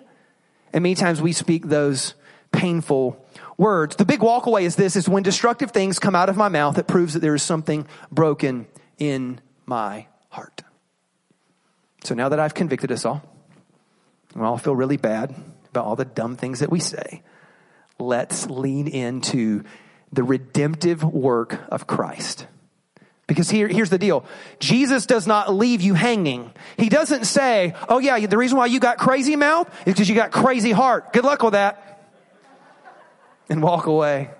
[0.71, 2.13] And many times we speak those
[2.53, 3.21] painful
[3.57, 3.97] words.
[3.97, 6.87] The big walkaway is this, is when destructive things come out of my mouth, it
[6.87, 10.61] proves that there is something broken in my heart.
[12.05, 13.21] So now that I've convicted us all,
[14.33, 15.35] we all feel really bad
[15.71, 17.21] about all the dumb things that we say.
[18.01, 19.63] Let's lean into
[20.11, 22.47] the redemptive work of Christ
[23.27, 24.25] Because here, here's the deal.
[24.59, 26.51] Jesus does not leave you hanging.
[26.75, 30.15] He doesn't say, oh yeah, the reason why you got crazy mouth is because you
[30.15, 31.13] got crazy heart.
[31.13, 32.09] Good luck with that.
[33.47, 34.31] And walk away.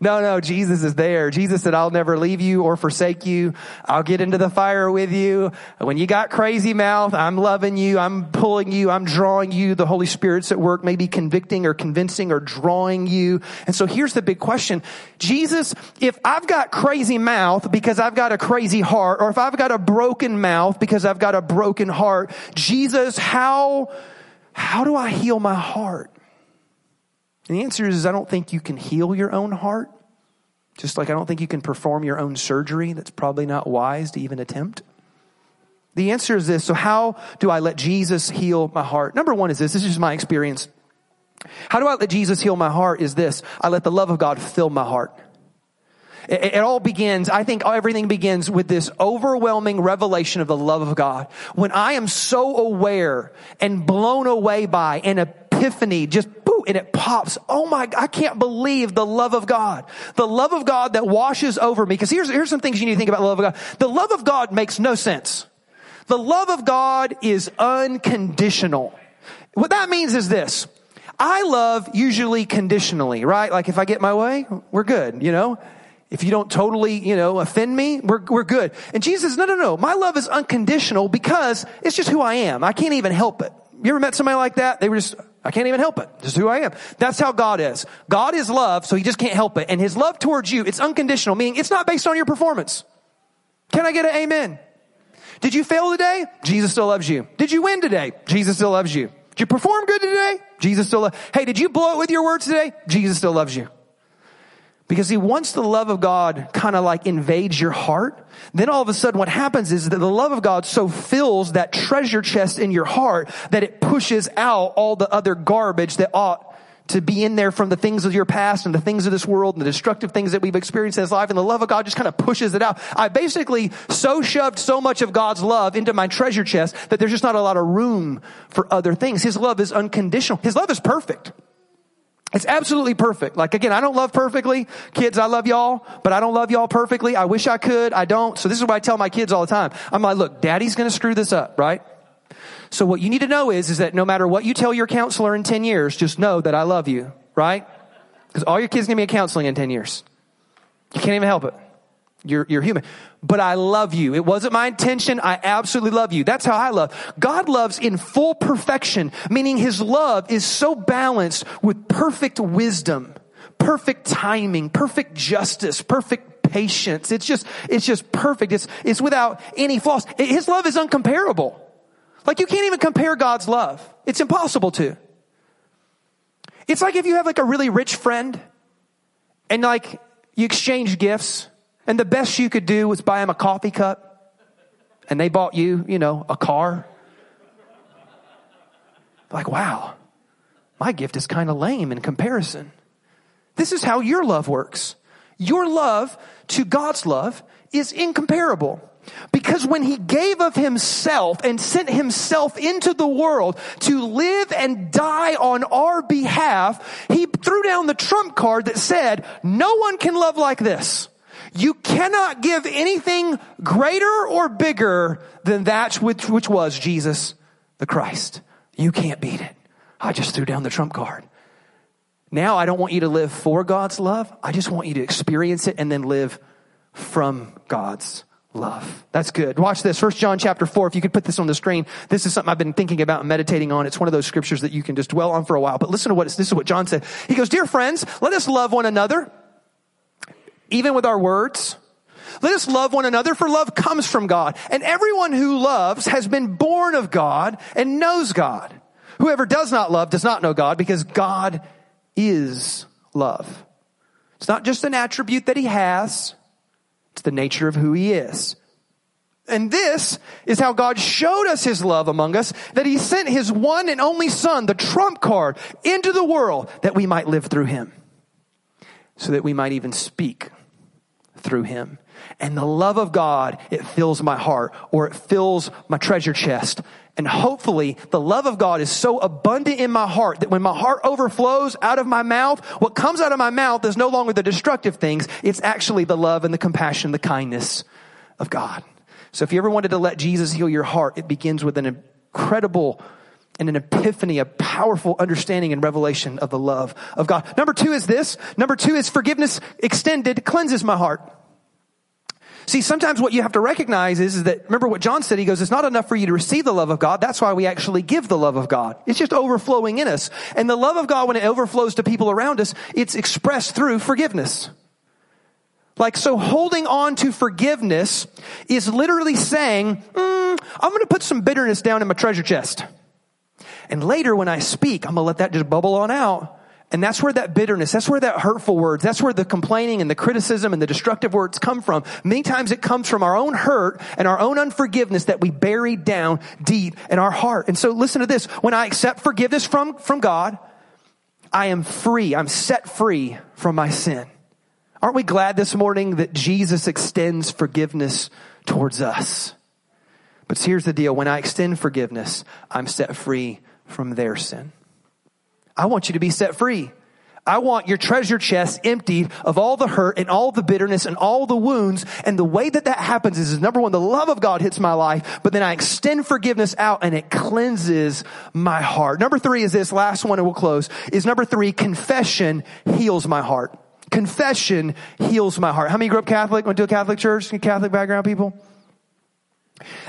[0.00, 1.30] No, no, Jesus is there.
[1.30, 3.54] Jesus said, I'll never leave you or forsake you.
[3.84, 5.52] I'll get into the fire with you.
[5.78, 7.98] When you got crazy mouth, I'm loving you.
[7.98, 8.90] I'm pulling you.
[8.90, 9.76] I'm drawing you.
[9.76, 13.40] The Holy Spirit's at work, maybe convicting or convincing or drawing you.
[13.66, 14.82] And so here's the big question.
[15.18, 19.56] Jesus, if I've got crazy mouth because I've got a crazy heart, or if I've
[19.56, 23.92] got a broken mouth because I've got a broken heart, Jesus, how,
[24.52, 26.10] how do I heal my heart?
[27.48, 29.90] And the answer is I don't think you can heal your own heart.
[30.76, 32.92] Just like I don't think you can perform your own surgery.
[32.92, 34.82] That's probably not wise to even attempt.
[35.94, 36.64] The answer is this.
[36.64, 39.14] So how do I let Jesus heal my heart?
[39.14, 39.72] Number one is this.
[39.72, 40.68] This is just my experience.
[41.68, 43.42] How do I let Jesus heal my heart is this.
[43.60, 45.16] I let the love of God fill my heart.
[46.28, 50.94] It, all begins, I think everything begins with this overwhelming revelation of the love of
[50.94, 51.28] God.
[51.54, 57.38] When I am so aware and blown away by an epiphany, just and it pops.
[57.48, 59.84] Oh my, I can't believe the love of God.
[60.16, 61.96] The love of God that washes over me.
[61.96, 63.78] Cause here's, here's some things you need to think about the love of God.
[63.78, 65.46] The love of God makes no sense.
[66.06, 68.98] The love of God is unconditional.
[69.54, 70.66] What that means is this.
[71.18, 73.50] I love usually conditionally, right?
[73.50, 75.58] Like if I get my way, we're good, you know?
[76.10, 78.72] If you don't totally, you know, offend me, we're, we're good.
[78.92, 79.76] And Jesus says, no, no, no.
[79.76, 82.62] My love is unconditional because it's just who I am.
[82.62, 83.52] I can't even help it.
[83.82, 84.80] You ever met somebody like that?
[84.80, 86.08] They were just, I can't even help it.
[86.22, 86.72] Just who I am.
[86.98, 87.84] That's how God is.
[88.08, 89.66] God is love, so he just can't help it.
[89.68, 92.84] And his love towards you, it's unconditional, meaning it's not based on your performance.
[93.72, 94.58] Can I get an amen?
[95.40, 96.24] Did you fail today?
[96.44, 97.26] Jesus still loves you.
[97.36, 98.12] Did you win today?
[98.26, 99.08] Jesus still loves you.
[99.30, 100.38] Did you perform good today?
[100.60, 102.72] Jesus still loves Hey, did you blow it with your words today?
[102.88, 103.68] Jesus still loves you.
[104.86, 108.82] Because see, once the love of God kind of like invades your heart, then all
[108.82, 112.20] of a sudden what happens is that the love of God so fills that treasure
[112.20, 116.54] chest in your heart that it pushes out all the other garbage that ought
[116.88, 119.24] to be in there from the things of your past and the things of this
[119.24, 121.30] world and the destructive things that we've experienced in this life.
[121.30, 122.78] And the love of God just kind of pushes it out.
[122.94, 127.10] I basically so shoved so much of God's love into my treasure chest that there's
[127.10, 128.20] just not a lot of room
[128.50, 129.22] for other things.
[129.22, 130.40] His love is unconditional.
[130.42, 131.32] His love is perfect.
[132.34, 133.36] It's absolutely perfect.
[133.36, 134.66] Like again, I don't love perfectly.
[134.92, 137.14] Kids, I love y'all, but I don't love y'all perfectly.
[137.14, 137.92] I wish I could.
[137.92, 138.36] I don't.
[138.36, 139.70] So this is what I tell my kids all the time.
[139.92, 141.80] I'm like, look, daddy's going to screw this up, right?
[142.70, 144.88] So what you need to know is, is that no matter what you tell your
[144.88, 147.64] counselor in 10 years, just know that I love you, right?
[148.26, 150.02] Because all your kids going to be in counseling in 10 years.
[150.92, 151.54] You can't even help it.
[152.24, 152.84] You're, you're human.
[153.22, 154.14] But I love you.
[154.14, 155.20] It wasn't my intention.
[155.20, 156.24] I absolutely love you.
[156.24, 157.14] That's how I love.
[157.18, 163.14] God loves in full perfection, meaning his love is so balanced with perfect wisdom,
[163.58, 167.12] perfect timing, perfect justice, perfect patience.
[167.12, 168.52] It's just, it's just perfect.
[168.52, 170.06] It's, it's without any flaws.
[170.16, 171.60] His love is uncomparable.
[172.26, 173.86] Like you can't even compare God's love.
[174.06, 174.96] It's impossible to.
[176.66, 178.40] It's like if you have like a really rich friend
[179.50, 180.00] and like
[180.34, 181.48] you exchange gifts
[181.86, 184.10] and the best you could do was buy him a coffee cup.
[185.08, 186.86] And they bought you, you know, a car.
[189.30, 189.94] Like, wow,
[190.80, 192.72] my gift is kind of lame in comparison.
[193.56, 194.96] This is how your love works.
[195.36, 196.16] Your love
[196.48, 197.42] to God's love
[197.72, 198.80] is incomparable.
[199.32, 204.90] Because when he gave of himself and sent himself into the world to live and
[204.90, 210.14] die on our behalf, he threw down the trump card that said, no one can
[210.14, 211.08] love like this.
[211.56, 217.34] You cannot give anything greater or bigger than that which, which was Jesus
[217.78, 218.40] the Christ.
[218.76, 219.54] You can't beat it.
[220.00, 221.24] I just threw down the trump card.
[222.30, 224.32] Now I don't want you to live for God's love.
[224.42, 226.40] I just want you to experience it and then live
[226.92, 229.04] from God's love.
[229.12, 229.56] That's good.
[229.56, 230.00] Watch this.
[230.00, 230.88] First John chapter 4.
[230.88, 231.86] If you could put this on the screen.
[232.08, 233.86] This is something I've been thinking about and meditating on.
[233.86, 235.78] It's one of those scriptures that you can just dwell on for a while.
[235.78, 237.04] But listen to what, this is what John said.
[237.28, 239.30] He goes, Dear friends, let us love one another
[240.74, 241.76] even with our words.
[242.42, 244.56] Let us love one another for love comes from God.
[244.70, 248.74] And everyone who loves has been born of God and knows God.
[249.18, 251.62] Whoever does not love does not know God because God
[252.16, 253.64] is love.
[254.36, 256.34] It's not just an attribute that he has.
[257.12, 258.56] It's the nature of who he is.
[259.46, 263.52] And this is how God showed us his love among us, that he sent his
[263.52, 267.66] one and only son, the trump card, into the world that we might live through
[267.66, 267.92] him.
[269.16, 270.50] So that we might even speak
[271.44, 271.98] through him.
[272.40, 276.80] And the love of God, it fills my heart or it fills my treasure chest.
[277.16, 280.76] And hopefully the love of God is so abundant in my heart that when my
[280.76, 284.32] heart overflows out of my mouth, what comes out of my mouth is no longer
[284.32, 285.28] the destructive things.
[285.42, 287.84] It's actually the love and the compassion, the kindness
[288.40, 288.82] of God.
[289.30, 291.86] So if you ever wanted to let Jesus heal your heart, it begins with an
[291.86, 293.00] incredible
[293.58, 297.56] and an epiphany, a powerful understanding and revelation of the love of God.
[297.56, 298.36] Number two is this.
[298.56, 301.30] Number two is forgiveness extended cleanses my heart.
[302.66, 305.44] See, sometimes what you have to recognize is, is that, remember what John said, he
[305.44, 307.20] goes, it's not enough for you to receive the love of God.
[307.20, 308.96] That's why we actually give the love of God.
[309.06, 310.30] It's just overflowing in us.
[310.56, 313.98] And the love of God, when it overflows to people around us, it's expressed through
[313.98, 314.70] forgiveness.
[315.98, 318.26] Like, so holding on to forgiveness
[318.66, 322.84] is literally saying, mm, I'm going to put some bitterness down in my treasure chest.
[323.94, 326.58] And later when I speak, I'm going to let that just bubble on out.
[326.90, 330.10] And that's where that bitterness, that's where that hurtful words, that's where the complaining and
[330.10, 332.02] the criticism and the destructive words come from.
[332.24, 335.94] Many times it comes from our own hurt and our own unforgiveness that we bury
[335.94, 337.68] down deep in our heart.
[337.68, 338.46] And so listen to this.
[338.46, 340.58] When I accept forgiveness from, from God,
[341.52, 342.34] I am free.
[342.34, 344.26] I'm set free from my sin.
[345.00, 348.28] Aren't we glad this morning that Jesus extends forgiveness
[348.66, 349.54] towards us?
[350.48, 351.14] But here's the deal.
[351.14, 354.72] When I extend forgiveness, I'm set free from their sin.
[355.76, 356.92] I want you to be set free.
[357.46, 361.14] I want your treasure chest emptied of all the hurt and all the bitterness and
[361.16, 362.06] all the wounds.
[362.24, 364.80] And the way that that happens is, is number one, the love of God hits
[364.80, 369.20] my life, but then I extend forgiveness out and it cleanses my heart.
[369.20, 372.64] Number three is this last one and we'll close is number three, confession
[372.96, 373.78] heals my heart.
[374.10, 375.90] Confession heals my heart.
[375.90, 376.64] How many grew up Catholic?
[376.64, 377.50] Went to a Catholic church?
[377.60, 378.54] Catholic background people?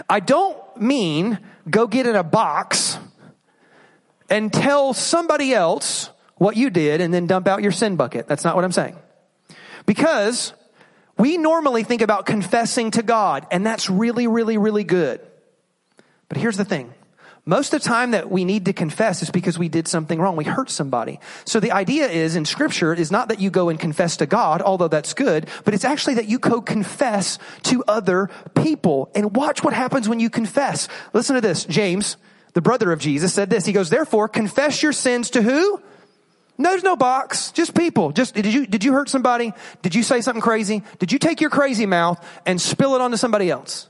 [0.10, 2.98] I don't mean go get in a box
[4.30, 8.28] and tell somebody else what you did and then dump out your sin bucket.
[8.28, 8.98] That's not what I'm saying.
[9.86, 10.54] Because
[11.18, 15.22] we normally think about confessing to God, and that's really, really, really good.
[16.28, 16.94] But here's the thing
[17.48, 20.36] most of the time that we need to confess is because we did something wrong.
[20.36, 21.20] We hurt somebody.
[21.46, 24.64] So the idea is in scripture is not that you go and confess to God,
[24.64, 29.64] although that's good, but it's actually that you go confess to other people and watch
[29.64, 30.88] what happens when you confess.
[31.14, 31.66] Listen to this.
[31.66, 32.18] James,
[32.56, 33.66] the brother of Jesus said this.
[33.66, 35.82] He goes, therefore confess your sins to who?
[36.58, 37.52] No, there's no box.
[37.52, 38.14] Just people.
[38.14, 39.54] Just, did you, did you hurt somebody?
[39.82, 40.82] Did you say something crazy?
[40.98, 43.90] Did you take your crazy mouth and spill it onto somebody else?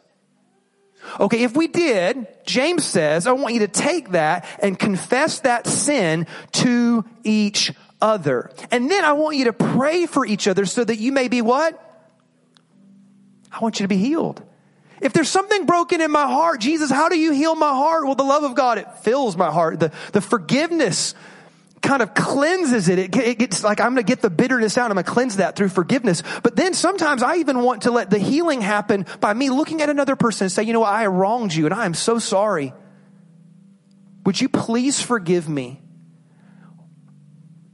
[1.20, 5.68] Okay, if we did, James says, I want you to take that and confess that
[5.68, 8.50] sin to each other.
[8.72, 11.44] And then I want you to pray for each other so that you may be
[11.44, 11.80] what?
[13.52, 14.42] I want you to be healed.
[15.06, 18.06] If there's something broken in my heart, Jesus, how do you heal my heart?
[18.06, 19.80] Well, the love of God, it fills my heart.
[19.80, 21.14] The, the forgiveness
[21.84, 22.98] kind of cleanses it.
[22.98, 24.90] It, it gets like, I'm going to get the bitterness out.
[24.90, 26.24] I'm going to cleanse that through forgiveness.
[26.42, 29.92] But then sometimes I even want to let the healing happen by me looking at
[29.92, 30.92] another person and say, you know what?
[30.92, 32.74] I wronged you and I am so sorry.
[34.26, 35.84] Would you please forgive me?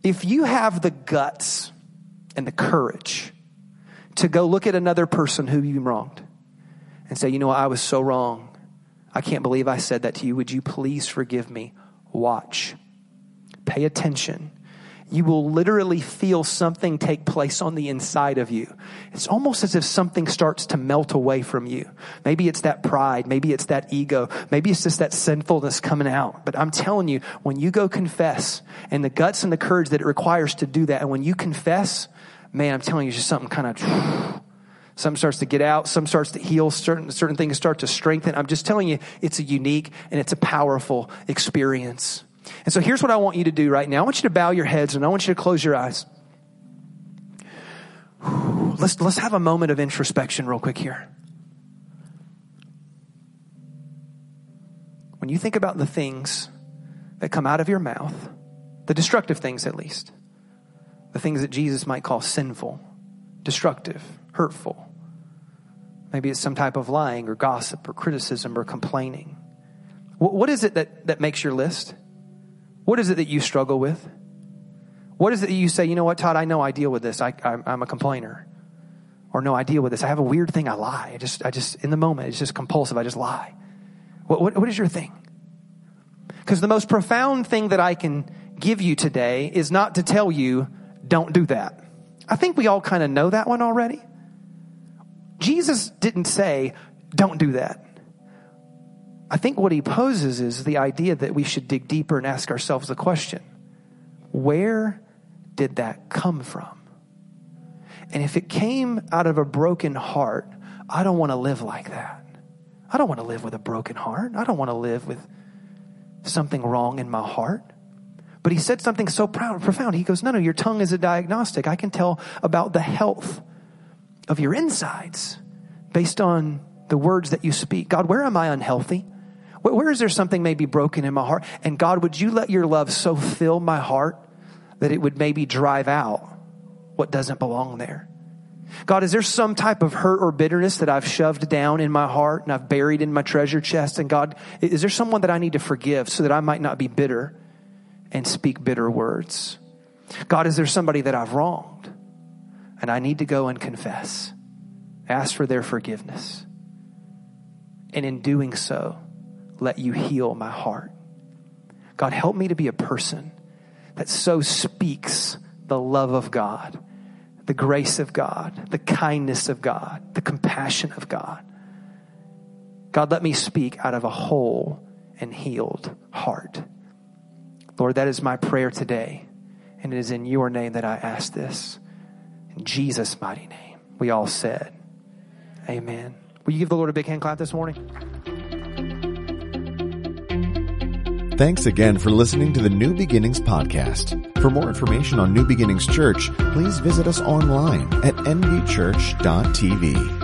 [0.03, 1.71] If you have the guts
[2.35, 3.31] and the courage
[4.15, 6.21] to go look at another person who you wronged
[7.11, 7.59] and say, you know what?
[7.59, 8.57] I was so wrong.
[9.13, 10.35] I can't believe I said that to you.
[10.35, 11.73] Would you please forgive me?
[12.11, 12.75] Watch
[13.65, 14.51] pay attention,
[15.09, 18.73] you will literally feel something take place on the inside of you.
[19.13, 21.89] It's almost as if something starts to melt away from you.
[22.23, 23.27] Maybe it's that pride.
[23.27, 24.29] Maybe it's that ego.
[24.51, 26.45] Maybe it's just that sinfulness coming out.
[26.45, 30.01] But I'm telling you, when you go confess and the guts and the courage that
[30.01, 32.07] it requires to do that, and when you confess,
[32.53, 34.41] man, I'm telling you, just something kind of,
[35.01, 38.35] some starts to get out, some starts to heal, certain, certain things start to strengthen.
[38.35, 42.23] I'm just telling you, it's a unique and it's a powerful experience.
[42.65, 43.99] And so here's what I want you to do right now.
[43.99, 46.05] I want you to bow your heads and I want you to close your eyes.
[48.23, 51.07] Let's, let's have a moment of introspection real quick here.
[55.17, 56.49] When you think about the things
[57.19, 58.13] that come out of your mouth,
[58.87, 60.11] the destructive things at least,
[61.13, 62.79] the things that Jesus might call sinful,
[63.43, 64.01] destructive,
[64.33, 64.90] hurtful,
[66.11, 69.37] maybe it's some type of lying or gossip or criticism or complaining.
[70.17, 71.95] What is it that, that makes your list?
[72.85, 74.07] What is it that you struggle with?
[75.17, 77.01] What is it that you say, you know what, Todd, I know I deal with
[77.01, 77.21] this.
[77.21, 78.47] I, am a complainer.
[79.33, 80.03] Or no, I deal with this.
[80.03, 80.67] I have a weird thing.
[80.67, 81.11] I lie.
[81.13, 82.97] I just, I just, in the moment, it's just compulsive.
[82.97, 83.53] I just lie.
[84.27, 85.11] What, what, what is your thing?
[86.39, 90.31] Because the most profound thing that I can give you today is not to tell
[90.31, 90.67] you,
[91.07, 91.83] don't do that.
[92.27, 94.01] I think we all kind of know that one already.
[95.41, 96.73] Jesus didn't say,
[97.09, 97.83] don't do that.
[99.29, 102.51] I think what he poses is the idea that we should dig deeper and ask
[102.51, 103.41] ourselves the question
[104.31, 105.01] where
[105.55, 106.81] did that come from?
[108.11, 110.49] And if it came out of a broken heart,
[110.89, 112.25] I don't want to live like that.
[112.89, 114.33] I don't want to live with a broken heart.
[114.35, 115.25] I don't want to live with
[116.23, 117.63] something wrong in my heart.
[118.43, 119.95] But he said something so profound.
[119.95, 121.67] He goes, No, no, your tongue is a diagnostic.
[121.67, 123.41] I can tell about the health
[124.31, 125.37] of your insides.
[125.91, 127.89] based on the words that you speak.
[127.89, 129.05] God, where am I unhealthy?
[129.61, 131.43] Where is there something maybe broken in my heart?
[131.65, 134.17] And God, would you let your love so fill my heart
[134.79, 136.39] that it would maybe drive out
[136.95, 138.07] what doesn't belong there?
[138.85, 142.07] God, is there some type of hurt or bitterness that I've shoved down in my
[142.07, 143.99] heart and I've buried in my treasure chest?
[143.99, 146.77] And God, is there someone that I need to forgive so that I might not
[146.77, 147.35] be bitter
[148.13, 149.59] and speak bitter words?
[150.29, 151.80] God, is there somebody that I've wronged
[152.81, 154.33] and I need to go and confess?
[155.07, 156.45] Ask for their forgiveness.
[157.93, 158.97] And in doing so,
[159.59, 160.91] let you heal my heart.
[161.97, 163.31] God, help me to be a person
[163.95, 166.83] that so speaks the love of God,
[167.45, 171.45] the grace of God, the kindness of God, the compassion of God.
[172.91, 174.85] God, let me speak out of a whole
[175.19, 176.61] and healed heart.
[177.77, 179.27] Lord, that is my prayer today.
[179.83, 181.79] And it is in your name that I ask this.
[182.55, 183.77] In Jesus' mighty name.
[183.99, 184.73] We all said,
[185.69, 186.15] Amen.
[186.45, 187.75] Will you give the Lord a big hand clap this morning?
[191.37, 194.39] Thanks again for listening to the New Beginnings podcast.
[194.41, 200.20] For more information on New Beginnings Church, please visit us online at nbchurch.tv.